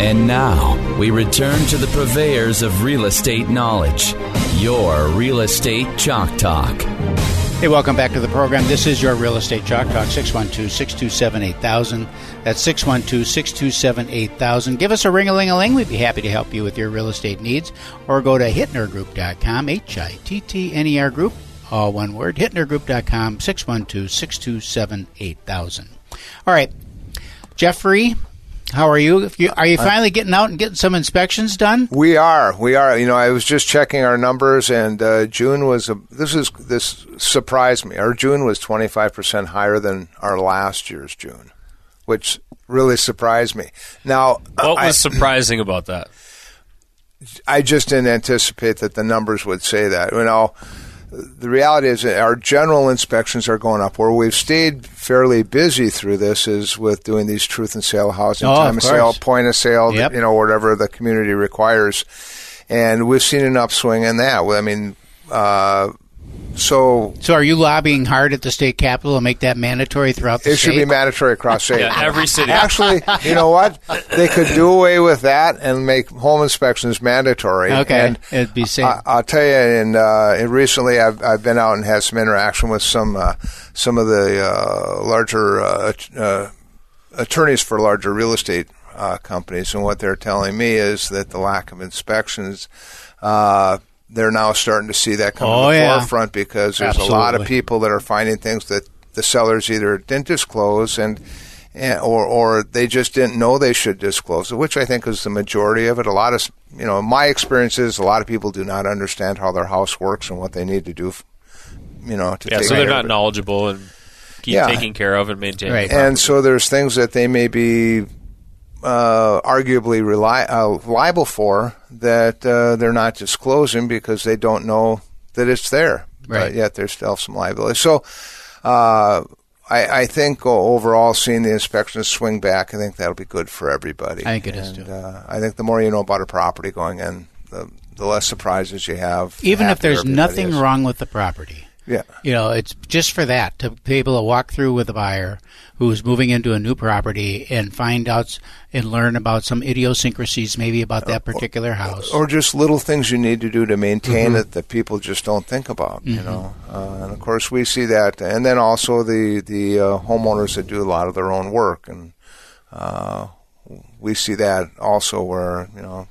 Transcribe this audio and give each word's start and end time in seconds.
And 0.00 0.26
now 0.26 0.98
we 0.98 1.10
return 1.10 1.58
to 1.66 1.76
the 1.76 1.86
purveyors 1.86 2.62
of 2.62 2.82
real 2.82 3.04
estate 3.04 3.48
knowledge, 3.48 4.14
your 4.56 5.08
Real 5.08 5.40
Estate 5.40 5.86
Chalk 5.96 6.36
Talk. 6.36 6.82
Hey, 7.60 7.68
welcome 7.68 7.96
back 7.96 8.12
to 8.12 8.20
the 8.20 8.28
program. 8.28 8.66
This 8.66 8.86
is 8.86 9.00
your 9.00 9.14
Real 9.14 9.36
Estate 9.36 9.64
Chalk 9.64 9.86
Talk, 9.86 10.08
612 10.08 10.70
627 10.70 11.42
8000. 11.42 12.08
That's 12.42 12.60
612 12.60 13.26
627 13.26 14.10
8000. 14.10 14.78
Give 14.78 14.90
us 14.90 15.04
a 15.04 15.10
ring 15.10 15.28
a 15.28 15.32
ling 15.32 15.48
a 15.48 15.56
ling. 15.56 15.74
We'd 15.74 15.88
be 15.88 15.96
happy 15.96 16.20
to 16.22 16.30
help 16.30 16.52
you 16.52 16.64
with 16.64 16.76
your 16.76 16.90
real 16.90 17.08
estate 17.08 17.40
needs. 17.40 17.72
Or 18.08 18.20
go 18.20 18.36
to 18.36 18.50
hittnergroup.com, 18.50 19.68
H 19.68 19.96
I 19.96 20.18
T 20.24 20.40
T 20.40 20.74
N 20.74 20.86
E 20.88 20.98
R 20.98 21.10
Group, 21.10 21.32
all 21.70 21.92
one 21.92 22.12
word, 22.14 22.36
hittnergroup.com, 22.36 23.40
612 23.40 24.10
627 24.10 25.06
8000. 25.20 25.88
All 26.46 26.52
right, 26.52 26.70
Jeffrey, 27.56 28.16
how 28.72 28.88
are 28.88 28.98
you? 28.98 29.30
you? 29.36 29.50
Are 29.56 29.66
you 29.66 29.76
finally 29.76 30.10
getting 30.10 30.32
out 30.32 30.50
and 30.50 30.58
getting 30.58 30.74
some 30.74 30.94
inspections 30.94 31.56
done? 31.56 31.88
We 31.90 32.16
are. 32.16 32.56
We 32.58 32.74
are. 32.74 32.98
You 32.98 33.06
know, 33.06 33.16
I 33.16 33.30
was 33.30 33.44
just 33.44 33.66
checking 33.66 34.04
our 34.04 34.16
numbers, 34.16 34.70
and 34.70 35.00
uh, 35.02 35.26
June 35.26 35.66
was 35.66 35.88
a. 35.88 35.96
This 36.10 36.34
is 36.34 36.50
this 36.58 37.06
surprised 37.18 37.84
me. 37.84 37.96
Our 37.96 38.14
June 38.14 38.44
was 38.44 38.58
twenty 38.58 38.88
five 38.88 39.12
percent 39.12 39.48
higher 39.48 39.78
than 39.78 40.08
our 40.20 40.38
last 40.38 40.90
year's 40.90 41.14
June, 41.14 41.50
which 42.06 42.40
really 42.66 42.96
surprised 42.96 43.54
me. 43.54 43.66
Now, 44.04 44.40
what 44.54 44.78
I, 44.78 44.86
was 44.86 44.98
surprising 44.98 45.60
about 45.60 45.86
that? 45.86 46.08
I 47.46 47.62
just 47.62 47.88
didn't 47.88 48.08
anticipate 48.08 48.78
that 48.78 48.94
the 48.94 49.04
numbers 49.04 49.44
would 49.44 49.62
say 49.62 49.88
that. 49.88 50.12
You 50.12 50.24
know, 50.24 50.54
the 51.38 51.48
reality 51.48 51.88
is 51.88 52.02
that 52.02 52.20
our 52.20 52.36
general 52.36 52.88
inspections 52.88 53.48
are 53.48 53.58
going 53.58 53.80
up. 53.80 53.98
Where 53.98 54.10
we've 54.12 54.34
stayed 54.34 54.86
fairly 54.86 55.42
busy 55.42 55.90
through 55.90 56.16
this 56.18 56.46
is 56.48 56.76
with 56.78 57.04
doing 57.04 57.26
these 57.26 57.44
truth 57.44 57.74
and 57.74 57.84
sale 57.84 58.10
housing, 58.10 58.48
Oh, 58.48 58.54
time 58.54 58.70
of 58.70 58.76
of 58.78 58.82
sale, 58.82 59.12
point 59.14 59.46
of 59.46 59.56
sale, 59.56 59.94
Yep. 59.94 60.12
you 60.12 60.20
know, 60.20 60.32
whatever 60.32 60.76
the 60.76 60.88
community 60.88 61.32
requires. 61.32 62.04
And 62.68 63.06
we've 63.08 63.22
seen 63.22 63.44
an 63.44 63.56
upswing 63.56 64.02
in 64.04 64.16
that. 64.18 64.42
I 64.42 64.60
mean, 64.60 64.96
uh, 65.30 65.90
so 66.56 67.14
So, 67.20 67.34
are 67.34 67.42
you 67.42 67.56
lobbying 67.56 68.04
hard 68.04 68.32
at 68.32 68.42
the 68.42 68.50
state 68.50 68.78
capitol 68.78 69.16
to 69.16 69.20
make 69.20 69.40
that 69.40 69.56
mandatory 69.56 70.12
throughout 70.12 70.42
the 70.42 70.50
it 70.50 70.56
state? 70.56 70.70
It 70.70 70.72
should 70.74 70.80
be 70.80 70.84
mandatory 70.84 71.32
across 71.32 71.64
state. 71.64 71.80
Yeah, 71.80 72.00
every 72.02 72.26
city. 72.26 72.52
Actually, 72.52 73.02
you 73.22 73.34
know 73.34 73.50
what? 73.50 73.80
They 74.10 74.28
could 74.28 74.48
do 74.48 74.70
away 74.72 75.00
with 75.00 75.22
that 75.22 75.56
and 75.60 75.86
make 75.86 76.08
home 76.10 76.42
inspections 76.42 77.02
mandatory. 77.02 77.72
Okay, 77.72 78.06
And 78.08 78.18
it'd 78.30 78.54
be 78.54 78.64
safe. 78.64 78.84
I, 78.84 79.02
I'll 79.06 79.22
tell 79.22 79.44
you, 79.44 79.52
and, 79.52 79.96
uh, 79.96 80.46
recently 80.48 81.00
I've, 81.00 81.22
I've 81.22 81.42
been 81.42 81.58
out 81.58 81.74
and 81.74 81.84
had 81.84 82.02
some 82.02 82.18
interaction 82.18 82.68
with 82.68 82.82
some 82.82 83.16
uh, 83.16 83.34
some 83.72 83.98
of 83.98 84.06
the 84.06 84.40
uh, 84.44 85.04
larger 85.04 85.60
uh, 85.60 85.92
uh, 86.16 86.50
attorneys 87.16 87.62
for 87.62 87.78
larger 87.80 88.12
real 88.12 88.32
estate 88.32 88.68
uh, 88.94 89.18
companies, 89.18 89.74
and 89.74 89.82
what 89.82 89.98
they're 89.98 90.16
telling 90.16 90.56
me 90.56 90.74
is 90.74 91.08
that 91.08 91.30
the 91.30 91.38
lack 91.38 91.72
of 91.72 91.80
inspections. 91.80 92.68
They're 94.14 94.30
now 94.30 94.52
starting 94.52 94.88
to 94.88 94.94
see 94.94 95.16
that 95.16 95.34
come 95.34 95.48
Oh, 95.50 95.70
to 95.70 95.76
the 95.76 95.82
yeah. 95.82 95.98
forefront 95.98 96.32
because 96.32 96.78
there's 96.78 96.96
a 96.96 97.04
lot 97.04 97.34
of 97.34 97.46
people 97.46 97.80
that 97.80 97.90
are 97.90 98.00
finding 98.00 98.38
things 98.38 98.66
that 98.66 98.88
the 99.14 99.22
sellers 99.22 99.68
either 99.70 99.98
didn't 99.98 100.26
disclose 100.28 100.98
and, 100.98 101.20
and 101.74 102.00
or 102.00 102.24
or 102.24 102.62
they 102.62 102.86
just 102.86 103.14
didn't 103.14 103.38
know 103.38 103.58
they 103.58 103.72
should 103.72 103.98
disclose 103.98 104.50
it, 104.52 104.56
which 104.56 104.76
I 104.76 104.84
think 104.84 105.06
is 105.06 105.22
the 105.24 105.30
majority 105.30 105.86
of 105.88 105.98
it. 105.98 106.06
A 106.06 106.12
lot 106.12 106.32
of 106.32 106.50
you 106.76 106.86
know, 106.86 107.02
my 107.02 107.26
experience 107.26 107.78
is 107.78 107.98
a 107.98 108.02
lot 108.04 108.20
of 108.22 108.26
people 108.26 108.50
do 108.50 108.64
not 108.64 108.86
understand 108.86 109.38
how 109.38 109.52
their 109.52 109.66
house 109.66 109.98
works 110.00 110.30
and 110.30 110.38
what 110.38 110.52
they 110.52 110.64
need 110.64 110.84
to 110.86 110.94
do. 110.94 111.12
You 112.04 112.16
know, 112.16 112.36
to 112.36 112.48
Yeah, 112.50 112.58
take 112.58 112.66
so 112.68 112.74
they're 112.76 112.86
not 112.88 113.06
knowledgeable 113.06 113.68
and 113.68 113.88
keep 114.42 114.54
Yeah. 114.54 114.66
taking 114.66 114.92
care 114.94 115.14
of 115.14 115.28
and 115.30 115.40
maintaining. 115.40 115.74
Right. 115.74 115.90
And 115.90 116.18
so 116.18 116.42
there's 116.42 116.68
things 116.68 116.94
that 116.96 117.12
they 117.12 117.26
may 117.28 117.48
be 117.48 118.04
uh, 118.84 119.40
arguably 119.42 120.06
rely, 120.06 120.44
uh, 120.44 120.78
liable 120.86 121.24
for 121.24 121.74
that 121.90 122.44
uh, 122.44 122.76
they're 122.76 122.92
not 122.92 123.16
disclosing 123.16 123.88
because 123.88 124.24
they 124.24 124.36
don't 124.36 124.66
know 124.66 125.00
that 125.34 125.48
it's 125.48 125.70
there. 125.70 126.06
Right. 126.26 126.48
But 126.48 126.54
yet 126.54 126.74
there's 126.74 126.92
still 126.92 127.16
some 127.16 127.34
liability. 127.34 127.78
So 127.78 128.04
uh, 128.62 129.24
I, 129.68 130.02
I 130.02 130.06
think 130.06 130.44
overall, 130.44 131.14
seeing 131.14 131.42
the 131.42 131.52
inspections 131.52 132.08
swing 132.08 132.40
back, 132.40 132.74
I 132.74 132.78
think 132.78 132.96
that'll 132.96 133.14
be 133.14 133.24
good 133.24 133.48
for 133.48 133.70
everybody. 133.70 134.22
I 134.22 134.40
think 134.40 134.46
it 134.46 134.56
is, 134.56 134.68
and, 134.76 134.86
too. 134.86 134.92
Uh, 134.92 135.24
I 135.26 135.40
think 135.40 135.56
the 135.56 135.64
more 135.64 135.82
you 135.82 135.90
know 135.90 136.00
about 136.00 136.20
a 136.20 136.26
property 136.26 136.70
going 136.70 137.00
in, 137.00 137.28
the, 137.50 137.70
the 137.96 138.06
less 138.06 138.26
surprises 138.26 138.86
you 138.86 138.96
have. 138.96 139.38
Even 139.42 139.68
if 139.68 139.80
there's 139.80 140.04
nothing 140.04 140.48
is. 140.48 140.56
wrong 140.56 140.84
with 140.84 140.98
the 140.98 141.06
property. 141.06 141.66
Yeah. 141.86 142.02
You 142.22 142.32
know, 142.32 142.50
it's 142.50 142.74
just 142.88 143.12
for 143.12 143.24
that 143.26 143.58
to 143.58 143.70
be 143.70 143.94
able 143.96 144.16
to 144.18 144.22
walk 144.22 144.52
through 144.52 144.72
with 144.72 144.88
a 144.88 144.94
buyer 144.94 145.38
who's 145.76 146.04
moving 146.04 146.30
into 146.30 146.54
a 146.54 146.58
new 146.58 146.74
property 146.74 147.46
and 147.50 147.74
find 147.74 148.08
out 148.08 148.38
and 148.72 148.90
learn 148.90 149.16
about 149.16 149.44
some 149.44 149.62
idiosyncrasies, 149.62 150.56
maybe 150.56 150.80
about 150.82 151.06
that 151.06 151.24
particular 151.24 151.72
house. 151.74 152.10
or 152.12 152.26
just 152.26 152.54
little 152.54 152.78
things 152.78 153.10
you 153.10 153.18
need 153.18 153.40
to 153.42 153.50
do 153.50 153.66
to 153.66 153.76
maintain 153.76 154.28
Mm-hmm. 154.28 154.36
it 154.36 154.52
that 154.52 154.68
people 154.68 154.98
just 154.98 155.24
don't 155.24 155.46
think 155.46 155.68
about. 155.68 156.06
You 156.06 156.22
know, 156.22 156.54
uh, 156.70 157.00
and 157.02 157.12
of 157.12 157.20
course 157.20 157.50
we 157.50 157.64
see 157.64 157.84
that, 157.86 158.20
and 158.22 158.46
then 158.46 158.56
also 158.56 159.02
the 159.02 159.42
the 159.44 159.78
uh, 159.80 159.98
homeowners 159.98 160.54
that 160.54 160.66
do 160.66 160.80
a 160.82 160.88
lot 160.88 161.08
of 161.08 161.14
their 161.14 161.30
own 161.32 161.50
work, 161.50 161.88
and 161.88 162.12
uh, 162.72 163.26
we 164.00 164.14
see 164.14 164.34
that 164.36 164.70
also 164.80 165.22
where 165.22 165.68
you 165.76 165.82
know. 165.82 166.08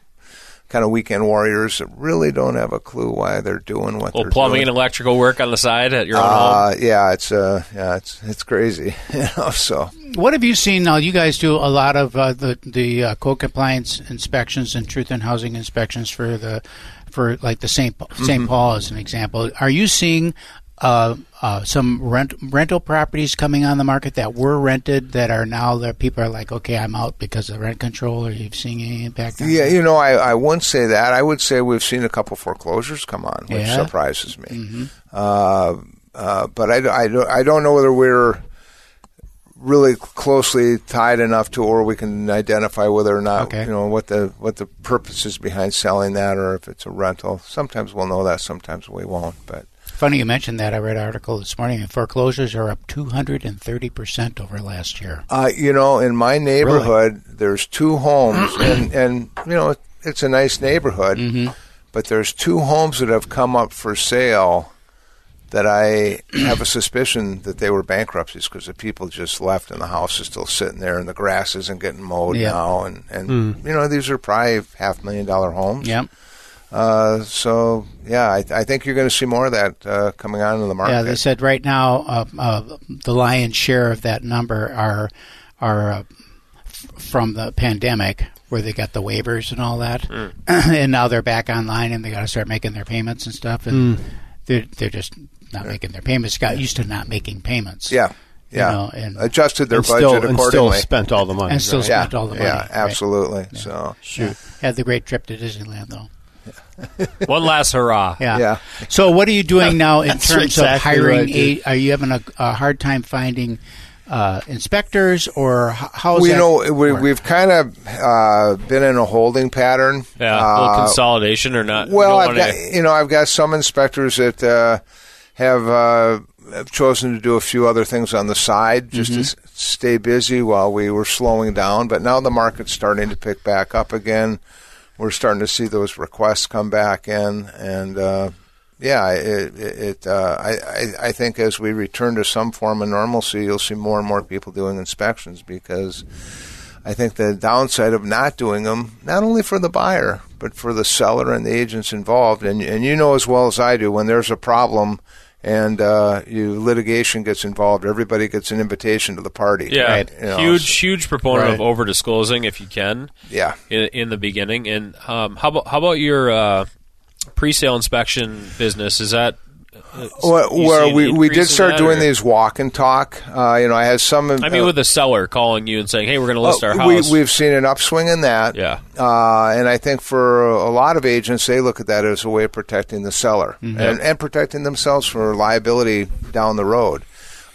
Kind 0.74 0.84
of 0.84 0.90
weekend 0.90 1.24
warriors 1.24 1.78
that 1.78 1.88
really 1.96 2.32
don't 2.32 2.56
have 2.56 2.74
a 2.74 2.80
clue 2.80 3.12
why 3.12 3.42
they're 3.42 3.60
doing 3.60 4.00
what 4.00 4.16
Well, 4.16 4.24
they're 4.24 4.32
plumbing 4.32 4.56
doing. 4.62 4.70
and 4.70 4.76
electrical 4.76 5.20
work 5.20 5.40
on 5.40 5.52
the 5.52 5.56
side 5.58 5.94
at 5.94 6.08
your 6.08 6.18
own 6.18 6.24
home. 6.24 6.32
uh, 6.34 6.76
yeah, 6.80 7.14
it's 7.14 7.32
uh, 7.32 7.64
yeah, 7.76 7.96
it's 7.98 8.20
it's 8.24 8.42
crazy. 8.42 8.96
you 9.14 9.20
know, 9.38 9.52
so 9.52 9.92
What 10.16 10.34
have 10.34 10.44
you 10.44 10.56
seen 10.56 10.82
now? 10.82 10.96
You 10.96 11.12
guys 11.12 11.38
do 11.38 11.54
a 11.58 11.70
lot 11.70 11.96
of 11.96 12.16
uh, 12.16 12.34
the 12.34 12.58
the 12.64 13.04
uh, 13.04 13.16
code 13.16 13.38
compliance 13.38 14.02
inspections 14.10 14.74
and 14.74 14.90
truth 14.90 15.12
in 15.12 15.20
housing 15.22 15.56
inspections 15.56 16.10
for 16.10 16.38
the 16.38 16.64
for 17.12 17.38
like 17.44 17.60
the 17.60 17.68
St. 17.68 17.96
Pa- 17.96 18.08
Mm-hmm. 18.08 18.24
St. 18.24 18.48
Paul 18.48 18.74
as 18.74 18.90
an 18.90 18.98
example. 18.98 19.52
Are 19.62 19.70
you 19.70 19.86
seeing 19.86 20.34
uh, 20.84 21.16
uh, 21.42 21.64
some 21.64 22.02
rent 22.04 22.34
rental 22.42 22.80
properties 22.80 23.36
coming 23.36 23.64
on 23.66 23.78
the 23.78 23.84
market 23.84 24.16
that 24.16 24.34
were 24.36 24.60
rented 24.60 25.14
that 25.14 25.32
are 25.32 25.46
now 25.46 25.78
that 25.78 25.98
people 26.00 26.24
are 26.24 26.30
like, 26.30 26.52
okay, 26.52 26.78
I'm 26.78 26.94
out 26.96 27.18
because 27.20 27.50
of 27.50 27.60
rent 27.60 27.80
control? 27.80 28.28
Are 28.28 28.32
you 28.32 28.50
seeing 28.52 28.82
any 28.82 29.06
impact? 29.06 29.40
Yeah, 29.42 29.66
that? 29.66 29.72
you 29.72 29.82
know, 29.82 29.96
I, 29.96 30.12
I 30.12 30.34
wouldn't 30.34 30.64
say 30.64 30.86
that. 30.88 31.14
I 31.14 31.22
would 31.22 31.42
say 31.42 31.62
we've 31.62 31.84
seen 31.84 32.04
a 32.04 32.10
couple 32.10 32.36
foreclosures 32.38 33.06
come 33.06 33.26
on, 33.26 33.46
which 33.50 33.62
Yeah? 33.68 33.84
surprises 33.86 34.38
me. 34.38 34.90
Uh, 35.12 35.78
uh, 36.14 36.48
but 36.48 36.70
I, 36.70 37.04
I, 37.04 37.08
don't- 37.08 37.30
I 37.30 37.44
don't 37.44 37.64
know 37.64 37.74
whether 37.74 37.92
we're 37.94 38.42
really 39.58 39.96
closely 39.96 40.78
tied 40.78 41.20
enough 41.22 41.50
to, 41.52 41.64
or 41.64 41.84
we 41.84 41.96
can 41.96 42.30
identify 42.30 42.88
whether 42.88 43.16
or 43.16 43.22
not 43.22 43.44
Okay. 43.48 43.64
you 43.64 43.72
know 43.72 43.88
what 43.88 44.08
the 44.08 44.34
what 44.38 44.58
the 44.58 44.66
purpose 44.66 45.26
is 45.26 45.38
behind 45.38 45.74
selling 45.74 46.14
that, 46.14 46.38
or 46.38 46.56
if 46.56 46.68
it's 46.68 46.86
a 46.86 46.90
rental. 46.90 47.40
Sometimes 47.40 47.94
we'll 47.94 48.08
know 48.08 48.24
that, 48.26 48.42
sometimes 48.42 48.90
we 48.90 49.06
won't. 49.06 49.36
But 49.46 49.66
Funny 49.94 50.18
you 50.18 50.26
mentioned 50.26 50.60
that. 50.60 50.74
I 50.74 50.78
read 50.80 50.98
an 50.98 51.04
article 51.04 51.40
this 51.40 51.58
morning. 51.58 51.80
and 51.82 51.90
Foreclosures 51.92 52.56
are 52.56 52.70
up 52.70 52.86
230 52.88 53.90
percent 53.90 54.40
over 54.42 54.60
last 54.60 55.00
year. 55.00 55.24
Uh, 55.30 55.50
you 55.56 55.72
know, 55.72 56.00
in 56.00 56.16
my 56.16 56.38
neighborhood, 56.38 57.22
there's 57.26 57.66
two 57.68 57.98
homes, 57.98 58.52
and 58.60 58.92
and 58.94 59.30
you 59.46 59.54
know, 59.54 59.76
it's 60.04 60.24
a 60.24 60.30
nice 60.30 60.60
neighborhood, 60.60 61.18
Mm-hmm. 61.18 61.52
but 61.92 62.06
there's 62.06 62.34
two 62.34 62.60
homes 62.60 63.00
that 63.00 63.10
have 63.10 63.30
come 63.30 63.56
up 63.56 63.72
for 63.72 63.96
sale 63.96 64.72
that 65.52 65.68
I 65.68 66.20
have 66.40 66.60
a 66.62 66.66
suspicion 66.66 67.44
that 67.44 67.60
they 67.60 67.70
were 67.70 67.84
bankruptcies 67.84 68.50
because 68.50 68.66
the 68.66 68.74
people 68.74 69.08
just 69.08 69.40
left 69.40 69.70
and 69.70 69.80
the 69.80 69.86
house 69.88 70.20
is 70.20 70.26
still 70.26 70.48
sitting 70.48 70.80
there 70.80 70.98
and 70.98 71.08
the 71.08 71.14
grass 71.14 71.56
isn't 71.56 71.80
getting 71.80 72.02
mowed 72.02 72.36
Yeah. 72.38 72.50
now, 72.52 72.84
and 72.86 73.04
and 73.12 73.30
you 73.64 73.72
know, 73.72 73.88
these 73.88 74.10
are 74.10 74.18
probably 74.18 74.62
half 74.80 75.04
million 75.04 75.28
dollar 75.28 75.52
homes. 75.52 75.88
Yep. 75.88 76.10
Uh, 76.74 77.24
so 77.24 77.86
yeah, 78.06 78.32
I, 78.32 78.44
I 78.52 78.64
think 78.64 78.86
you're 78.86 78.96
going 78.96 79.08
to 79.08 79.16
see 79.16 79.26
more 79.26 79.46
of 79.46 79.52
that 79.52 79.86
uh, 79.86 80.12
coming 80.14 80.42
on 80.42 80.62
in 80.62 80.68
the 80.68 80.74
market. 80.76 80.94
Yeah, 80.94 81.02
they 81.04 81.16
said 81.16 81.42
right 81.42 81.64
now 81.64 82.04
uh, 82.08 82.26
uh, 82.40 82.78
the 83.06 83.14
lion's 83.14 83.56
share 83.56 83.92
of 83.92 84.02
that 84.02 84.24
number 84.24 84.74
are 84.74 85.10
are 85.62 85.92
uh, 85.92 86.04
f- 86.66 86.88
from 86.98 87.34
the 87.36 87.52
pandemic, 87.52 88.26
where 88.50 88.62
they 88.62 88.74
got 88.74 88.94
the 88.94 89.02
waivers 89.04 89.52
and 89.52 89.62
all 89.62 89.78
that, 89.78 90.10
and 90.48 90.92
now 90.92 91.08
they're 91.08 91.22
back 91.22 91.50
online 91.50 91.92
and 91.92 92.04
they 92.04 92.10
got 92.12 92.22
to 92.22 92.28
start 92.28 92.48
making 92.48 92.74
their 92.74 92.86
payments 92.86 93.26
and 93.28 93.36
stuff, 93.36 93.68
and 93.68 94.00
they're 94.48 94.66
they're 94.78 94.90
just 94.90 95.14
not 95.54 95.68
making 95.68 95.92
their 95.92 96.02
payments. 96.02 96.38
Got 96.40 96.58
used 96.58 96.78
to 96.78 96.84
not 96.84 97.08
making 97.08 97.42
payments. 97.42 97.92
yeah. 97.92 98.12
yeah, 98.50 98.72
know, 98.72 98.90
and 98.94 99.16
adjusted 99.20 99.70
their 99.70 99.80
and 99.80 99.88
budget 99.88 100.10
still, 100.10 100.14
and 100.16 100.40
still 100.40 100.48
accordingly. 100.48 100.78
spent 100.80 101.12
all 101.12 101.28
the 101.28 101.34
money. 101.36 101.52
and 101.54 101.62
still 101.62 101.82
right? 101.82 101.90
yeah, 101.90 102.02
spent 102.02 102.14
all 102.16 102.26
the 102.28 102.34
money. 102.36 102.46
yeah, 102.46 102.62
Right. 102.62 102.72
absolutely. 102.72 103.46
So 103.60 103.96
Yeah. 104.18 104.34
Had 104.62 104.76
the 104.76 104.84
great 104.84 105.06
trip 105.06 105.28
to 105.28 105.38
Disneyland 105.38 105.88
though. 105.90 106.10
One 107.28 107.44
last 107.44 107.72
hurrah. 107.74 108.18
Yeah. 108.20 108.38
Yeah. 108.38 108.58
So 108.90 109.12
what 109.12 109.28
are 109.28 109.32
you 109.32 109.44
doing 109.44 109.78
now 109.78 110.02
in 110.02 110.10
terms 110.20 110.44
exactly 110.58 110.66
of 110.76 110.82
hiring? 110.82 111.20
what 111.20 111.30
I 111.30 111.32
did. 111.32 111.58
A, 111.60 111.70
are 111.70 111.76
you 111.76 111.92
having 111.92 112.12
a, 112.12 112.22
a 112.38 112.54
hard 112.54 112.80
time 112.80 113.04
finding 113.04 113.60
uh, 114.08 114.42
inspectors, 114.48 115.28
or 115.30 115.70
how? 115.70 115.90
how's 115.94 116.22
we 116.22 116.30
that 116.30 116.38
know 116.38 116.74
we, 116.74 116.92
we've 116.92 117.24
kind 117.24 117.52
of 117.52 117.78
uh, 117.88 118.56
been 118.68 118.84
in 118.84 118.98
a 118.98 119.06
holding 119.06 119.50
pattern. 119.50 120.04
Yeah, 120.20 120.36
a 120.36 120.42
little 120.54 120.70
Uh, 120.70 120.86
consolidation 120.86 121.56
or 121.56 121.64
not. 121.64 121.90
Well, 121.90 122.16
you 122.16 122.30
I've 122.30 122.36
got 122.36 122.54
wanna- 122.54 122.76
you 122.76 122.82
know 122.82 122.92
I've 122.92 123.08
got 123.10 123.28
some 123.28 123.54
inspectors 123.54 124.18
that 124.18 124.44
uh, 124.44 124.80
have 125.36 125.68
uh, 125.68 126.20
have 126.52 126.70
chosen 126.72 127.14
to 127.16 127.22
do 127.22 127.36
a 127.36 127.42
few 127.42 127.66
other 127.66 127.86
things 127.86 128.14
on 128.14 128.28
the 128.28 128.36
side 128.36 128.92
just 128.92 129.12
Mm-hmm. 129.12 129.22
to 129.22 129.28
s- 129.28 129.36
stay 129.54 129.98
busy 129.98 130.42
while 130.42 130.72
we 130.72 130.90
were 130.92 131.06
slowing 131.06 131.54
down. 131.54 131.88
But 131.88 132.02
now 132.02 132.20
the 132.20 132.30
market's 132.30 132.74
starting 132.74 133.10
to 133.10 133.16
pick 133.16 133.44
back 133.44 133.74
up 133.74 133.94
again. 133.94 134.40
We're 134.98 135.12
starting 135.12 135.40
to 135.40 135.48
see 135.48 135.68
those 135.68 135.98
requests 135.98 136.46
come 136.46 136.70
back 136.70 137.08
in, 137.08 137.50
and 137.58 137.98
uh, 137.98 138.30
yeah, 138.80 139.12
it, 139.12 139.60
it, 139.60 140.08
uh, 140.08 140.38
I, 140.40 140.52
I 140.52 141.08
I 141.08 141.12
think 141.12 141.40
as 141.40 141.60
we 141.60 141.72
return 141.72 142.16
to 142.16 142.24
some 142.24 142.52
form 142.52 142.82
of 142.82 142.90
normalcy, 142.90 143.46
you'll 143.46 143.60
see 143.60 143.76
more 143.76 144.00
and 144.00 144.08
more 144.08 144.24
people 144.24 144.52
doing 144.52 144.78
inspections 144.78 145.42
because. 145.42 146.04
I 146.86 146.94
think 146.94 147.14
the 147.14 147.34
downside 147.34 147.94
of 147.94 148.04
not 148.04 148.36
doing 148.36 148.64
them, 148.64 148.98
not 149.04 149.24
only 149.24 149.42
for 149.42 149.58
the 149.58 149.70
buyer, 149.70 150.20
but 150.38 150.54
for 150.54 150.74
the 150.74 150.84
seller 150.84 151.32
and 151.32 151.46
the 151.46 151.58
agents 151.58 151.94
involved, 151.94 152.44
and 152.44 152.62
and 152.62 152.84
you 152.84 152.98
know 152.98 153.16
as 153.16 153.26
well 153.26 153.48
as 153.48 153.58
I 153.58 153.78
do, 153.78 153.90
when 153.90 154.06
there's 154.06 154.30
a 154.30 154.36
problem 154.36 155.00
and 155.44 155.82
uh, 155.82 156.22
you 156.26 156.60
litigation 156.60 157.24
gets 157.24 157.44
involved, 157.44 157.86
everybody 157.86 158.28
gets 158.28 158.52
an 158.52 158.60
invitation 158.62 159.16
to 159.18 159.22
the 159.22 159.30
party. 159.30 159.70
yeah, 159.72 159.84
Right. 159.92 160.12
You 160.20 160.26
know, 160.26 160.38
huge, 160.38 160.70
huge 160.78 161.10
proponent 161.10 161.46
Right. 161.48 161.54
of 161.56 161.62
over 161.62 161.84
disclosing 161.86 162.46
if 162.46 162.62
you 162.62 162.68
can 162.68 163.12
Yeah. 163.30 163.56
in, 163.70 163.90
in 163.94 164.10
the 164.10 164.18
beginning. 164.18 164.68
And 164.68 164.96
um, 165.08 165.36
how 165.36 165.50
about 165.50 165.68
how 165.68 165.78
about 165.80 166.00
your 166.00 166.32
uh, 166.32 166.66
pre-sale 167.36 167.76
inspection 167.76 168.50
business? 168.58 169.00
Is 169.02 169.12
that 169.12 169.38
uh, 169.94 170.10
Well, 170.24 170.94
we, 170.94 171.12
we 171.12 171.30
did 171.30 171.46
start 171.48 171.78
doing 171.78 171.98
or- 171.98 172.02
these 172.02 172.22
walk 172.24 172.60
and 172.60 172.74
talk. 172.74 173.22
Uh, 173.28 173.56
you 173.62 173.68
know, 173.68 173.76
I 173.76 173.86
had 173.86 174.02
some. 174.02 174.32
I 174.32 174.50
mean, 174.50 174.66
with 174.66 174.76
the 174.76 174.84
seller 174.84 175.28
calling 175.28 175.68
you 175.68 175.80
and 175.80 175.90
saying, 175.90 176.08
"Hey, 176.08 176.18
we're 176.18 176.26
going 176.28 176.36
to 176.36 176.42
list 176.42 176.64
our 176.64 176.78
house." 176.78 177.12
We, 177.12 177.20
we've 177.20 177.30
seen 177.32 177.54
an 177.54 177.66
upswing 177.66 178.08
in 178.08 178.22
that. 178.22 178.56
Yeah. 178.56 178.80
Uh, 178.98 179.50
and 179.56 179.68
I 179.68 179.78
think 179.78 180.02
for 180.02 180.50
a 180.50 180.70
lot 180.70 180.98
of 180.98 181.06
agents, 181.06 181.46
they 181.46 181.62
look 181.62 181.80
at 181.80 181.88
that 181.88 182.06
as 182.06 182.24
a 182.24 182.30
way 182.30 182.44
of 182.44 182.52
protecting 182.52 183.04
the 183.04 183.12
seller 183.12 183.58
Mm-hmm. 183.62 183.80
and, 183.80 184.00
and 184.02 184.20
protecting 184.20 184.64
themselves 184.64 185.06
for 185.08 185.36
liability 185.36 186.08
down 186.32 186.56
the 186.56 186.66
road. 186.66 187.04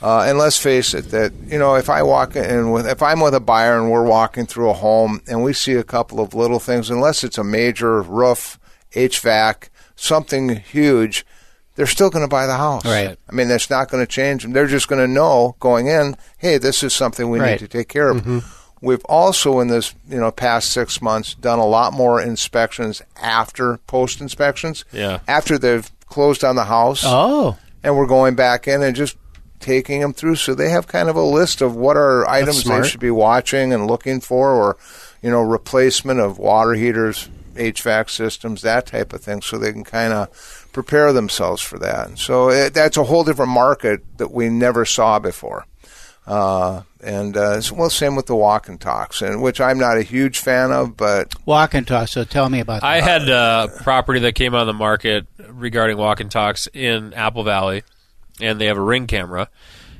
Uh, 0.00 0.20
and 0.28 0.38
let's 0.38 0.56
face 0.58 0.94
it, 0.94 1.10
that 1.10 1.32
you 1.48 1.58
know, 1.58 1.74
if 1.74 1.90
I 1.90 2.04
walk 2.04 2.36
in 2.36 2.70
with, 2.70 2.86
if 2.86 3.02
I'm 3.02 3.18
with 3.18 3.34
a 3.34 3.40
buyer 3.40 3.76
and 3.80 3.90
we're 3.90 4.04
walking 4.06 4.46
through 4.46 4.70
a 4.70 4.74
home 4.74 5.20
and 5.26 5.42
we 5.42 5.52
see 5.52 5.72
a 5.74 5.82
couple 5.82 6.20
of 6.20 6.34
little 6.34 6.60
things, 6.60 6.88
unless 6.88 7.24
it's 7.24 7.36
a 7.36 7.42
major 7.42 8.00
roof, 8.02 8.60
HVAC, 8.92 9.68
something 9.96 10.50
huge, 10.56 11.26
they're 11.78 11.86
still 11.86 12.10
going 12.10 12.24
to 12.24 12.28
buy 12.28 12.44
the 12.46 12.56
house. 12.56 12.84
Right. 12.84 13.16
I 13.30 13.32
mean, 13.32 13.46
that's 13.46 13.70
not 13.70 13.88
going 13.88 14.04
to 14.04 14.12
change. 14.12 14.44
They're 14.44 14.66
just 14.66 14.88
going 14.88 15.00
to 15.00 15.06
know 15.06 15.54
going 15.60 15.86
in, 15.86 16.16
hey, 16.36 16.58
this 16.58 16.82
is 16.82 16.92
something 16.92 17.30
we 17.30 17.38
Right. 17.38 17.52
need 17.52 17.60
to 17.60 17.68
take 17.68 17.88
care 17.88 18.10
of. 18.10 18.16
Mm-hmm. 18.16 18.38
We've 18.80 19.04
also, 19.04 19.60
in 19.60 19.68
this 19.68 19.94
you 20.08 20.18
know 20.18 20.32
past 20.32 20.72
six 20.72 21.00
months, 21.00 21.34
done 21.34 21.60
a 21.60 21.66
lot 21.66 21.92
more 21.92 22.20
inspections 22.20 23.00
after 23.22 23.76
post 23.86 24.20
inspections. 24.20 24.84
Yeah. 24.92 25.20
After 25.28 25.56
they've 25.56 25.88
closed 26.06 26.42
on 26.42 26.56
the 26.56 26.64
house, 26.64 27.02
oh, 27.06 27.56
and 27.84 27.96
we're 27.96 28.06
going 28.08 28.34
back 28.34 28.66
in 28.66 28.82
and 28.82 28.96
just 28.96 29.16
taking 29.60 30.00
them 30.00 30.12
through, 30.12 30.34
so 30.36 30.54
they 30.54 30.70
have 30.70 30.88
kind 30.88 31.08
of 31.08 31.14
a 31.14 31.22
list 31.22 31.60
of 31.60 31.76
what 31.76 31.96
are 31.96 32.28
items 32.28 32.64
they 32.64 32.88
should 32.88 33.00
be 33.00 33.10
watching 33.12 33.72
and 33.72 33.86
looking 33.86 34.20
for, 34.20 34.52
or 34.52 34.76
you 35.22 35.30
know, 35.30 35.42
replacement 35.42 36.18
of 36.20 36.38
water 36.38 36.74
heaters, 36.74 37.28
HVAC 37.54 38.08
systems, 38.10 38.62
that 38.62 38.86
type 38.86 39.12
of 39.12 39.20
thing, 39.20 39.42
so 39.42 39.58
they 39.58 39.72
can 39.72 39.82
kind 39.84 40.12
of 40.12 40.57
prepare 40.72 41.12
themselves 41.12 41.62
for 41.62 41.78
that. 41.78 42.18
So 42.18 42.50
it, 42.50 42.74
that's 42.74 42.96
a 42.96 43.04
whole 43.04 43.24
different 43.24 43.50
market 43.52 44.00
that 44.18 44.30
we 44.30 44.48
never 44.48 44.84
saw 44.84 45.18
before. 45.18 45.66
Uh, 46.26 46.82
and 47.02 47.36
uh, 47.38 47.52
s- 47.52 47.72
well, 47.72 47.88
same 47.88 48.14
with 48.14 48.26
the 48.26 48.36
walk 48.36 48.68
and 48.68 48.78
talks, 48.78 49.22
and 49.22 49.40
which 49.42 49.60
I'm 49.62 49.78
not 49.78 49.96
a 49.96 50.02
huge 50.02 50.38
fan 50.40 50.70
of, 50.72 50.94
but 50.96 51.32
walk 51.46 51.72
and 51.72 51.86
talk. 51.86 52.08
So 52.08 52.24
tell 52.24 52.50
me 52.50 52.60
about 52.60 52.82
that. 52.82 52.86
I 52.86 53.00
had 53.00 53.28
a 53.30 53.68
property 53.82 54.20
that 54.20 54.34
came 54.34 54.54
on 54.54 54.66
the 54.66 54.74
market 54.74 55.26
regarding 55.48 55.96
walk 55.96 56.20
and 56.20 56.30
talks 56.30 56.68
in 56.74 57.14
Apple 57.14 57.44
Valley, 57.44 57.82
and 58.42 58.60
they 58.60 58.66
have 58.66 58.76
a 58.76 58.82
ring 58.82 59.06
camera. 59.06 59.48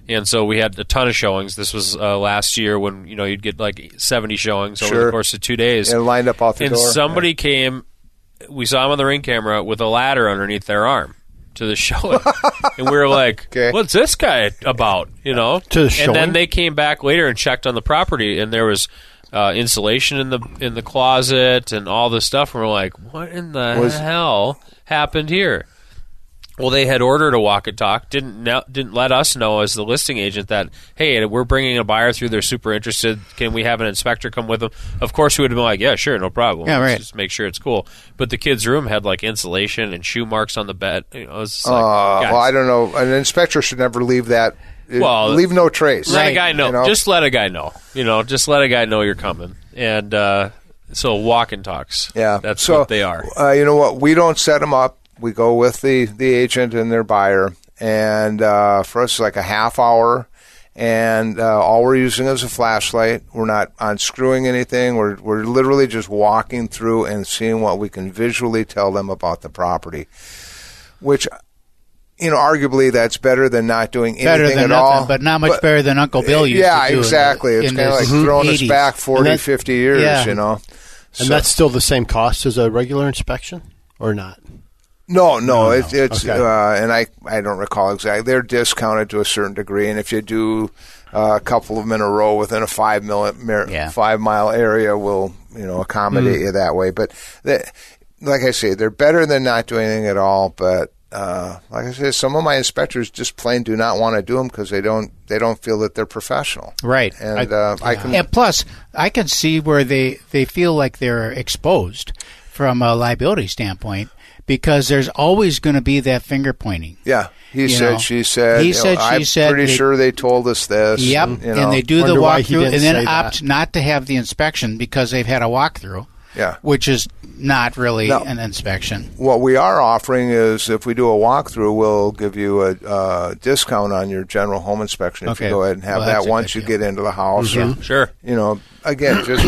And 0.07 0.27
so 0.29 0.45
we 0.45 0.59
had 0.59 0.79
a 0.79 0.85
ton 0.85 1.09
of 1.09 1.15
showings. 1.17 1.55
This 1.57 1.73
was 1.75 1.95
uh, 1.97 2.19
last 2.19 2.57
year 2.59 2.79
when 2.79 3.07
you 3.09 3.17
know 3.17 3.25
you'd 3.25 3.43
get 3.43 3.59
like 3.59 3.95
seventy 3.99 4.37
showings 4.37 4.83
over 4.83 4.95
Sure. 4.95 5.05
the 5.07 5.11
course 5.11 5.33
of 5.35 5.41
two 5.41 5.57
days. 5.57 5.93
And 5.93 6.05
lined 6.05 6.29
up 6.29 6.43
out 6.43 6.57
the 6.57 6.65
and 6.67 6.75
door. 6.75 6.91
somebody 6.93 7.35
came. 7.35 7.85
We 8.49 8.67
saw 8.67 8.85
him 8.85 8.93
on 8.93 8.99
the 8.99 9.05
ring 9.07 9.23
camera 9.23 9.63
with 9.65 9.81
a 9.81 9.87
ladder 9.87 10.29
underneath 10.31 10.67
their 10.67 10.87
arm 10.87 11.17
to 11.55 11.67
the 11.67 11.75
showing, 11.77 12.21
and 12.79 12.89
we 12.89 12.97
were 12.97 13.09
like, 13.09 13.47
Okay. 13.47 13.73
"What's 13.73 13.93
this 13.93 14.15
guy 14.15 14.51
about?" 14.65 15.09
You 15.25 15.35
know. 15.35 15.61
To 15.71 15.89
the 15.89 16.03
And 16.05 16.15
then 16.15 16.33
they 16.33 16.47
came 16.47 16.75
back 16.75 17.03
later 17.03 17.27
and 17.27 17.37
checked 17.37 17.67
on 17.67 17.75
the 17.75 17.83
property, 17.83 18.39
and 18.39 18.53
there 18.53 18.67
was 18.67 18.87
uh, 19.33 19.53
insulation 19.57 20.19
in 20.19 20.31
the 20.31 20.41
in 20.61 20.75
the 20.75 20.83
closet 20.83 21.73
and 21.73 21.89
all 21.89 22.11
this 22.11 22.25
stuff. 22.27 22.55
And 22.55 22.63
we're 22.63 22.71
like, 22.71 22.93
"What 23.13 23.31
in 23.31 23.53
the 23.53 23.77
Was- 23.81 23.99
hell 23.99 24.61
happened 24.85 25.31
here?" 25.31 25.67
Well, 26.59 26.71
they 26.71 26.87
had 26.87 27.01
ordered 27.03 27.35
a 27.35 27.41
walk 27.41 27.67
and 27.67 27.77
talk. 27.77 28.11
Didn't 28.11 28.43
know, 28.43 28.63
didn't 28.71 28.95
let 28.95 29.13
us 29.13 29.37
know 29.37 29.61
as 29.61 29.75
the 29.75 29.85
listing 29.85 30.19
agent 30.19 30.49
that 30.49 30.71
hey, 30.95 31.25
we're 31.25 31.45
bringing 31.45 31.79
a 31.79 31.85
buyer 31.85 32.13
through. 32.13 32.31
They're 32.31 32.43
super 32.43 32.73
interested. 32.73 33.19
Can 33.37 33.53
we 33.53 33.65
have 33.65 33.81
an 33.81 33.87
inspector 33.87 34.31
come 34.31 34.49
with 34.49 34.61
them? 34.61 34.71
Of 35.01 35.13
course, 35.13 35.39
we 35.39 35.43
would 35.43 35.51
have 35.51 35.57
been 35.57 35.65
like, 35.65 35.81
yeah, 35.81 35.95
sure, 35.95 36.19
no 36.19 36.31
problem. 36.31 36.69
Yeah, 36.69 36.79
Let's 36.79 36.91
right. 36.91 36.99
Just 36.99 37.15
make 37.15 37.31
sure 37.31 37.47
it's 37.47 37.59
cool. 37.59 37.87
But 38.17 38.31
the 38.31 38.39
kid's 38.39 38.67
room 38.67 38.87
had 38.87 39.05
like 39.05 39.23
insulation 39.23 39.93
and 39.93 40.05
shoe 40.05 40.27
marks 40.27 40.57
on 40.57 40.67
the 40.67 40.75
bed. 40.75 41.05
You 41.13 41.27
know, 41.27 41.39
like, 41.41 41.49
Uh, 41.65 42.21
well, 42.33 42.37
I 42.37 42.51
don't 42.51 42.67
know. 42.67 42.95
An 42.97 43.13
inspector 43.13 43.63
should 43.63 43.79
never 43.79 44.03
leave 44.03 44.27
that. 44.27 44.57
Well, 44.91 45.31
leave 45.31 45.53
no 45.53 45.69
trace. 45.69 46.11
let 46.11 46.33
a 46.33 46.35
guy 46.35 46.53
know. 46.53 46.67
You 46.67 46.73
know? 46.73 46.87
Just 46.87 47.07
let 47.07 47.23
a 47.23 47.31
guy 47.31 47.49
know. 47.49 47.73
You 47.95 48.05
know, 48.05 48.23
just 48.23 48.49
let 48.49 48.63
a 48.63 48.69
guy 48.69 48.87
know 48.87 49.03
you're 49.03 49.15
coming. 49.15 49.55
And 49.75 50.15
uh, 50.15 50.51
so 50.93 51.17
walk 51.17 51.53
and 51.53 51.63
talks. 51.63 52.11
Yeah, 52.15 52.39
that's 52.39 52.63
so, 52.63 52.81
what 52.81 52.89
they 52.89 53.03
are. 53.03 53.25
Uh, 53.39 53.53
you 53.53 53.65
know 53.65 53.77
what? 53.77 54.01
We 54.01 54.15
don't 54.15 54.39
set 54.39 54.61
them 54.61 54.73
up. 54.73 54.98
We 55.21 55.33
go 55.33 55.55
with 55.55 55.81
the 55.81 56.07
the 56.07 56.33
agent 56.35 56.75
and 56.75 56.91
their 56.93 57.05
buyer, 57.05 57.53
and 57.81 58.41
uh, 58.43 58.83
for 58.83 59.03
us, 59.03 59.13
it's 59.13 59.21
like 59.21 59.37
a 59.37 59.43
half 59.43 59.79
hour. 59.79 60.29
And 60.77 61.41
uh, 61.41 61.61
all 61.61 61.83
we're 61.83 61.97
using 61.97 62.27
is 62.27 62.45
a 62.45 62.49
flashlight. 62.49 63.25
We're 63.35 63.47
not 63.47 63.73
unscrewing 63.81 64.47
anything. 64.47 64.95
We're 64.95 65.17
we're 65.17 65.43
literally 65.45 65.89
just 65.89 66.09
walking 66.09 66.69
through 66.69 67.07
and 67.07 67.27
seeing 67.27 67.61
what 67.63 67.81
we 67.81 67.89
can 67.89 68.13
visually 68.13 68.65
tell 68.65 68.93
them 68.93 69.11
about 69.11 69.41
the 69.43 69.49
property, 69.49 70.07
which. 71.01 71.27
You 72.21 72.31
know, 72.31 72.37
arguably 72.37 72.91
that's 72.91 73.17
better 73.17 73.49
than 73.49 73.69
not 73.69 73.93
doing 73.93 74.17
anything 74.17 74.25
better 74.27 74.49
than 74.49 74.59
at 74.59 74.69
nothing, 74.71 74.99
all. 75.03 75.07
but 75.07 75.23
not 75.23 75.41
much 75.41 75.61
better 75.63 75.83
than 75.83 75.99
Uncle 76.01 76.23
Bill 76.23 76.49
used 76.49 76.59
yeah, 76.59 76.83
to 76.83 76.89
do. 76.89 76.95
in 76.95 76.95
the- 76.97 76.99
exactly. 77.07 77.53
It's 77.55 77.71
in 77.71 77.77
kind 77.77 77.89
of 77.91 77.95
like 77.95 78.09
throwing 78.09 78.49
us 78.49 78.63
back 78.67 78.97
40, 78.97 79.31
that- 79.31 79.39
50 79.39 79.73
years, 79.73 80.03
Yeah. 80.03 80.25
you 80.25 80.35
know. 80.35 80.61
And 81.21 81.29
that's 81.29 81.47
still 81.49 81.69
the 81.69 81.81
same 81.81 82.05
cost 82.05 82.45
as 82.45 82.59
a 82.59 82.73
regular 82.73 83.07
inspection, 83.07 83.63
or 84.01 84.15
not? 84.17 84.41
No, 85.09 85.39
no, 85.39 85.65
No, 85.65 85.71
it's 85.71 85.93
no. 85.93 86.05
it's 86.05 86.25
Okay. 86.25 86.39
uh, 86.39 86.83
and 86.83 86.93
I 86.93 87.07
I 87.27 87.41
don't 87.41 87.59
recall 87.59 87.93
exactly. 87.93 88.23
They're 88.23 88.43
discounted 88.43 89.09
to 89.11 89.21
a 89.21 89.25
certain 89.25 89.55
degree, 89.55 89.89
and 89.89 89.99
if 89.99 90.13
you 90.13 90.21
do 90.23 90.71
uh, 91.15 91.37
a 91.37 91.41
couple 91.41 91.79
of 91.79 91.85
them 91.85 91.93
in 91.93 92.01
a 92.03 92.09
row 92.11 92.35
within 92.37 92.63
a 92.63 92.67
five 92.67 93.03
mil, 93.03 93.33
mer- 93.35 93.69
Yeah. 93.71 93.89
five 93.89 94.21
mile 94.21 94.51
area, 94.51 94.97
will 94.99 95.35
you 95.57 95.67
know 95.67 95.81
accommodate 95.81 96.37
Hmm. 96.37 96.43
you 96.43 96.53
that 96.53 96.75
way. 96.77 96.91
But 96.91 97.13
the, 97.43 97.65
like 98.21 98.43
I 98.43 98.51
say, 98.51 98.75
they're 98.75 98.91
better 98.91 99.25
than 99.25 99.43
not 99.45 99.67
doing 99.67 99.87
anything 99.87 100.07
at 100.07 100.19
all. 100.19 100.51
But 100.51 100.93
uh, 101.11 101.61
like 101.71 101.87
I 101.87 101.93
said, 101.93 102.15
some 102.15 102.37
of 102.37 102.45
my 102.45 102.57
inspectors 102.57 103.09
just 103.11 103.37
plain 103.37 103.63
do 103.63 103.75
not 103.77 103.99
want 103.99 104.17
to 104.17 104.21
do 104.23 104.37
them 104.37 104.49
because 104.49 104.69
they 104.69 104.83
don't 104.83 105.11
they 105.29 105.39
don't 105.39 105.59
feel 105.63 105.79
that 105.79 105.95
they're 105.95 106.05
professional. 106.05 106.75
Right. 106.83 107.15
And 107.19 107.51
uh, 107.51 107.77
I 107.83 107.95
can 107.95 108.15
And 108.15 108.31
plus, 108.31 108.67
I 108.93 109.09
can 109.09 109.27
see 109.29 109.59
where 109.61 109.85
they, 109.85 110.19
they 110.33 110.45
feel 110.45 110.75
like 110.75 110.99
they're 110.99 111.33
exposed 111.33 112.13
from 112.53 112.83
a 112.83 112.95
liability 112.95 113.47
standpoint 113.47 114.11
because 114.49 114.89
there's 114.89 115.09
always 115.11 115.61
going 115.61 115.77
to 115.77 115.81
be 115.81 116.01
that 116.01 116.23
finger 116.25 116.53
pointing. 116.53 116.97
Yeah, 117.05 117.29
he 117.53 117.63
You 117.63 117.69
said, 117.69 117.93
know, 117.93 117.99
she 117.99 118.23
said. 118.25 118.63
he 118.63 118.69
you 118.69 118.75
know, 118.75 118.81
said, 118.81 118.95
she 118.99 119.01
I'm 119.05 119.25
said, 119.25 119.51
pretty 119.51 119.67
they- 119.67 119.77
sure 119.77 119.97
they 119.97 120.11
told 120.11 120.49
us 120.49 120.67
this. 120.67 121.01
Yep. 121.03 121.29
and, 121.29 121.43
you 121.43 121.55
know. 121.55 121.63
and 121.63 121.73
they 121.73 121.83
do 121.83 121.99
the 121.99 122.03
Wonder 122.07 122.21
why 122.21 122.43
walkthrough 122.43 122.65
and 122.65 122.73
then 122.75 122.81
say 122.81 123.05
that. 123.05 123.27
opt 123.27 123.43
not 123.45 123.73
to 123.75 123.81
have 123.81 124.07
the 124.07 124.17
inspection 124.17 124.77
because 124.79 125.13
they've 125.13 125.25
had 125.27 125.43
a 125.43 125.47
walkthrough. 125.47 126.09
Yeah. 126.37 126.57
Which 126.63 126.89
is 126.89 127.09
not 127.39 127.77
really 127.77 128.09
No. 128.09 128.21
an 128.23 128.39
inspection. 128.39 129.11
What 129.17 129.41
we 129.41 129.57
are 129.57 129.81
offering 129.81 130.31
is 130.31 130.69
if 130.69 130.87
we 130.87 130.93
do 130.95 131.09
a 131.09 131.15
walkthrough, 131.17 131.75
we'll 131.75 132.13
give 132.13 132.37
you 132.37 132.63
a 132.63 132.73
uh, 132.87 133.35
discount 133.41 133.93
on 133.93 134.11
your 134.11 134.25
general 134.25 134.61
home 134.61 134.81
inspection 134.83 135.27
if 135.29 135.33
Okay. 135.33 135.47
you 135.47 135.51
go 135.53 135.63
ahead 135.63 135.77
and 135.77 135.85
have 135.85 135.99
Well, 136.01 136.07
that 136.25 136.29
once 136.29 136.55
you 136.55 136.61
deal. 136.61 136.69
get 136.79 136.83
into 136.83 137.03
the 137.03 137.13
house. 137.13 137.57
or, 137.57 137.75
Sure. 137.83 138.11
you 138.23 138.37
know, 138.37 138.61
again, 138.85 139.25
just 139.25 139.45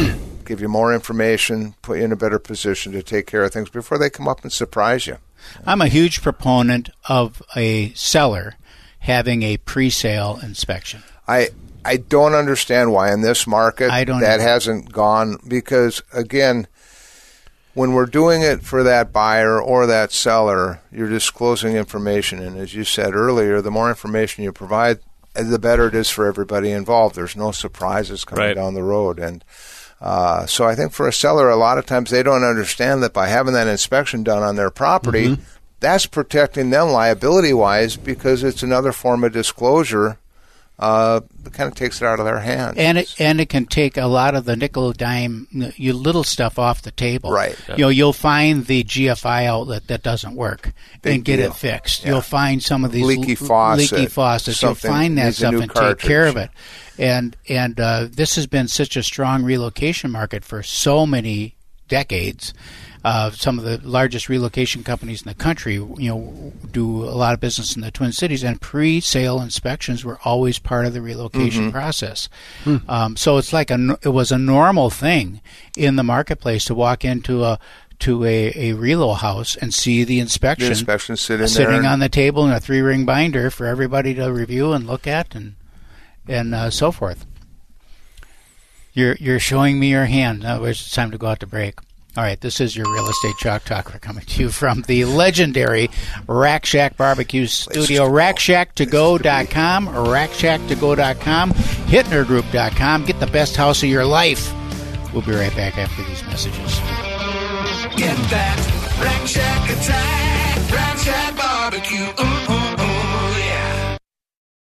give 0.50 0.60
you 0.60 0.68
more 0.68 0.92
information, 0.92 1.74
put 1.80 1.98
you 1.98 2.04
in 2.04 2.10
a 2.10 2.16
better 2.16 2.40
position 2.40 2.90
to 2.90 3.04
take 3.04 3.24
care 3.24 3.44
of 3.44 3.52
things 3.52 3.70
before 3.70 3.98
they 3.98 4.10
come 4.10 4.26
up 4.26 4.42
and 4.42 4.52
surprise 4.52 5.06
you. 5.06 5.16
I'm 5.64 5.80
a 5.80 5.86
huge 5.86 6.22
proponent 6.22 6.90
of 7.08 7.40
a 7.54 7.92
seller 7.92 8.56
having 8.98 9.44
a 9.44 9.58
pre-sale 9.58 10.40
inspection. 10.42 11.04
I 11.28 11.50
I 11.84 11.98
don't 11.98 12.34
understand 12.34 12.92
why 12.92 13.12
in 13.12 13.20
this 13.20 13.46
market 13.46 13.90
I 13.92 14.02
don't 14.02 14.20
that 14.20 14.40
either. 14.40 14.42
hasn't 14.50 14.92
gone 14.92 15.38
because 15.46 16.02
again, 16.12 16.66
when 17.74 17.92
we're 17.92 18.06
doing 18.06 18.42
it 18.42 18.62
for 18.64 18.82
that 18.82 19.12
buyer 19.12 19.62
or 19.62 19.86
that 19.86 20.10
seller, 20.10 20.80
you're 20.90 21.08
disclosing 21.08 21.76
information, 21.76 22.40
and 22.40 22.58
as 22.58 22.74
you 22.74 22.82
said 22.82 23.14
earlier, 23.14 23.62
the 23.62 23.70
more 23.70 23.88
information 23.88 24.42
you 24.42 24.52
provide, 24.52 24.98
the 25.34 25.60
better 25.60 25.86
it 25.86 25.94
is 25.94 26.10
for 26.10 26.26
everybody 26.26 26.72
involved. 26.72 27.14
There's 27.14 27.36
no 27.36 27.52
surprises 27.52 28.24
coming 28.24 28.44
Right. 28.46 28.56
down 28.56 28.74
the 28.74 28.82
road, 28.82 29.20
and 29.20 29.44
uh, 30.00 30.46
so 30.46 30.64
I 30.64 30.74
think 30.74 30.92
for 30.92 31.06
a 31.08 31.12
seller, 31.12 31.48
a 31.50 31.56
lot 31.56 31.78
of 31.78 31.86
times 31.86 32.10
they 32.10 32.22
don't 32.22 32.44
understand 32.44 33.02
that 33.02 33.12
by 33.12 33.28
having 33.28 33.52
that 33.54 33.66
inspection 33.68 34.22
done 34.22 34.42
on 34.42 34.56
their 34.56 34.70
property, 34.70 35.28
Mm-hmm. 35.30 35.42
that's 35.80 36.06
protecting 36.06 36.70
them 36.70 36.88
liability 36.88 37.52
wise 37.52 37.96
because 37.96 38.42
it's 38.42 38.62
another 38.62 38.92
form 38.92 39.24
of 39.24 39.32
disclosure. 39.32 40.18
Uh, 40.80 41.20
that 41.42 41.52
kind 41.52 41.68
of 41.68 41.74
takes 41.74 42.00
it 42.00 42.06
out 42.06 42.18
of 42.20 42.24
their 42.24 42.40
hands. 42.40 42.78
and 42.78 42.96
it 42.96 43.14
and 43.18 43.38
it 43.38 43.50
can 43.50 43.66
take 43.66 43.98
a 43.98 44.06
lot 44.06 44.34
of 44.34 44.46
the 44.46 44.56
nickel 44.56 44.92
dime 44.94 45.46
you 45.76 45.92
little 45.92 46.24
stuff 46.24 46.58
off 46.58 46.80
the 46.80 46.90
table. 46.90 47.30
Right. 47.30 47.54
You 47.68 47.76
know, 47.84 47.88
you'll 47.90 48.14
find 48.14 48.64
the 48.64 48.82
GFI 48.82 49.44
outlet 49.44 49.88
that 49.88 50.02
doesn't 50.02 50.34
work 50.34 50.72
Big 51.02 51.14
and 51.16 51.24
get 51.24 51.36
deal. 51.36 51.50
it 51.50 51.54
fixed. 51.54 52.02
Yeah. 52.02 52.12
You'll 52.12 52.20
find 52.22 52.62
some 52.62 52.86
of 52.86 52.92
these 52.92 53.04
Leaky 53.04 53.32
l- 53.32 53.46
faucet, 53.46 53.92
leaky 53.92 54.06
faucets. 54.06 54.62
You'll 54.62 54.74
find 54.74 55.18
that 55.18 55.34
stuff 55.34 55.52
new 55.52 55.60
and 55.60 55.74
take 55.74 55.98
care 55.98 56.26
of 56.26 56.38
it. 56.38 56.48
And 56.96 57.36
and 57.46 57.78
uh, 57.78 58.06
this 58.10 58.36
has 58.36 58.46
been 58.46 58.66
such 58.66 58.96
a 58.96 59.02
strong 59.02 59.42
relocation 59.42 60.10
market 60.10 60.46
for 60.46 60.62
so 60.62 61.04
many 61.04 61.56
decades. 61.88 62.54
Uh, 63.02 63.30
some 63.30 63.58
of 63.58 63.64
the 63.64 63.80
largest 63.82 64.28
relocation 64.28 64.84
companies 64.84 65.22
in 65.22 65.28
the 65.28 65.34
country, 65.34 65.74
you 65.74 66.10
know, 66.10 66.52
do 66.70 67.04
a 67.04 67.16
lot 67.16 67.32
of 67.32 67.40
business 67.40 67.74
in 67.74 67.80
the 67.80 67.90
Twin 67.90 68.12
Cities, 68.12 68.44
and 68.44 68.60
pre-sale 68.60 69.40
inspections 69.40 70.04
were 70.04 70.18
always 70.22 70.58
part 70.58 70.84
of 70.84 70.92
the 70.92 71.00
relocation 71.00 71.72
process. 71.72 72.28
Um, 72.88 73.16
so 73.16 73.38
it's 73.38 73.52
like 73.54 73.70
a 73.70 73.98
it 74.02 74.10
was 74.10 74.30
a 74.30 74.38
normal 74.38 74.90
thing 74.90 75.40
in 75.76 75.96
the 75.96 76.02
marketplace 76.02 76.66
to 76.66 76.74
walk 76.74 77.04
into 77.04 77.42
a 77.44 77.58
to 78.00 78.24
a, 78.24 78.48
a 78.48 78.72
relo 78.74 79.16
house 79.16 79.56
and 79.56 79.72
see 79.72 80.04
the 80.04 80.10
the 80.10 80.20
inspection, 80.20 80.68
inspection 80.68 81.16
sitting, 81.16 81.86
on 81.86 82.00
the 82.00 82.08
table 82.08 82.44
in 82.44 82.52
a 82.52 82.58
three 82.58 82.80
ring 82.80 83.06
binder 83.06 83.48
for 83.50 83.66
everybody 83.66 84.12
to 84.14 84.32
review 84.32 84.72
and 84.72 84.86
look 84.86 85.06
at 85.06 85.34
and 85.34 85.54
and 86.26 86.54
uh, 86.54 86.68
so 86.68 86.90
forth. 86.90 87.24
You're 88.92 89.14
you're 89.20 89.38
showing 89.38 89.78
me 89.78 89.90
your 89.90 90.06
hand. 90.06 90.40
Now 90.40 90.64
it's 90.64 90.90
time 90.90 91.12
to 91.12 91.18
go 91.18 91.28
out 91.28 91.40
to 91.40 91.46
break. 91.46 91.78
All 92.16 92.24
right, 92.24 92.40
this 92.40 92.60
is 92.60 92.76
your 92.76 92.92
real 92.92 93.08
estate 93.08 93.36
chalk 93.38 93.64
talk. 93.64 93.92
We're 93.92 94.00
coming 94.00 94.24
to 94.24 94.42
you 94.42 94.50
from 94.50 94.82
the 94.82 95.04
legendary 95.04 95.88
Rack 96.26 96.66
Shack 96.66 96.96
Barbecue 96.96 97.46
Studio. 97.46 98.08
RackShackToGo.com, 98.08 99.86
RackShackToGo.com, 99.88 101.52
HittnerGroup.com. 101.52 103.04
Get 103.04 103.20
the 103.20 103.26
best 103.28 103.56
house 103.56 103.82
of 103.84 103.88
your 103.88 104.04
life. 104.04 104.52
We'll 105.12 105.22
be 105.22 105.32
right 105.32 105.54
back 105.54 105.78
after 105.78 106.02
these 106.02 106.22
messages. 106.24 106.78
Get 107.96 108.16
that 108.30 108.80
Rack 109.00 109.26
Shack 109.26 109.70
attack, 109.70 110.72
Rack 110.72 110.98
Shack 110.98 111.36
barbecue. 111.36 112.06
Ooh, 112.24 112.26
ooh. 112.26 112.39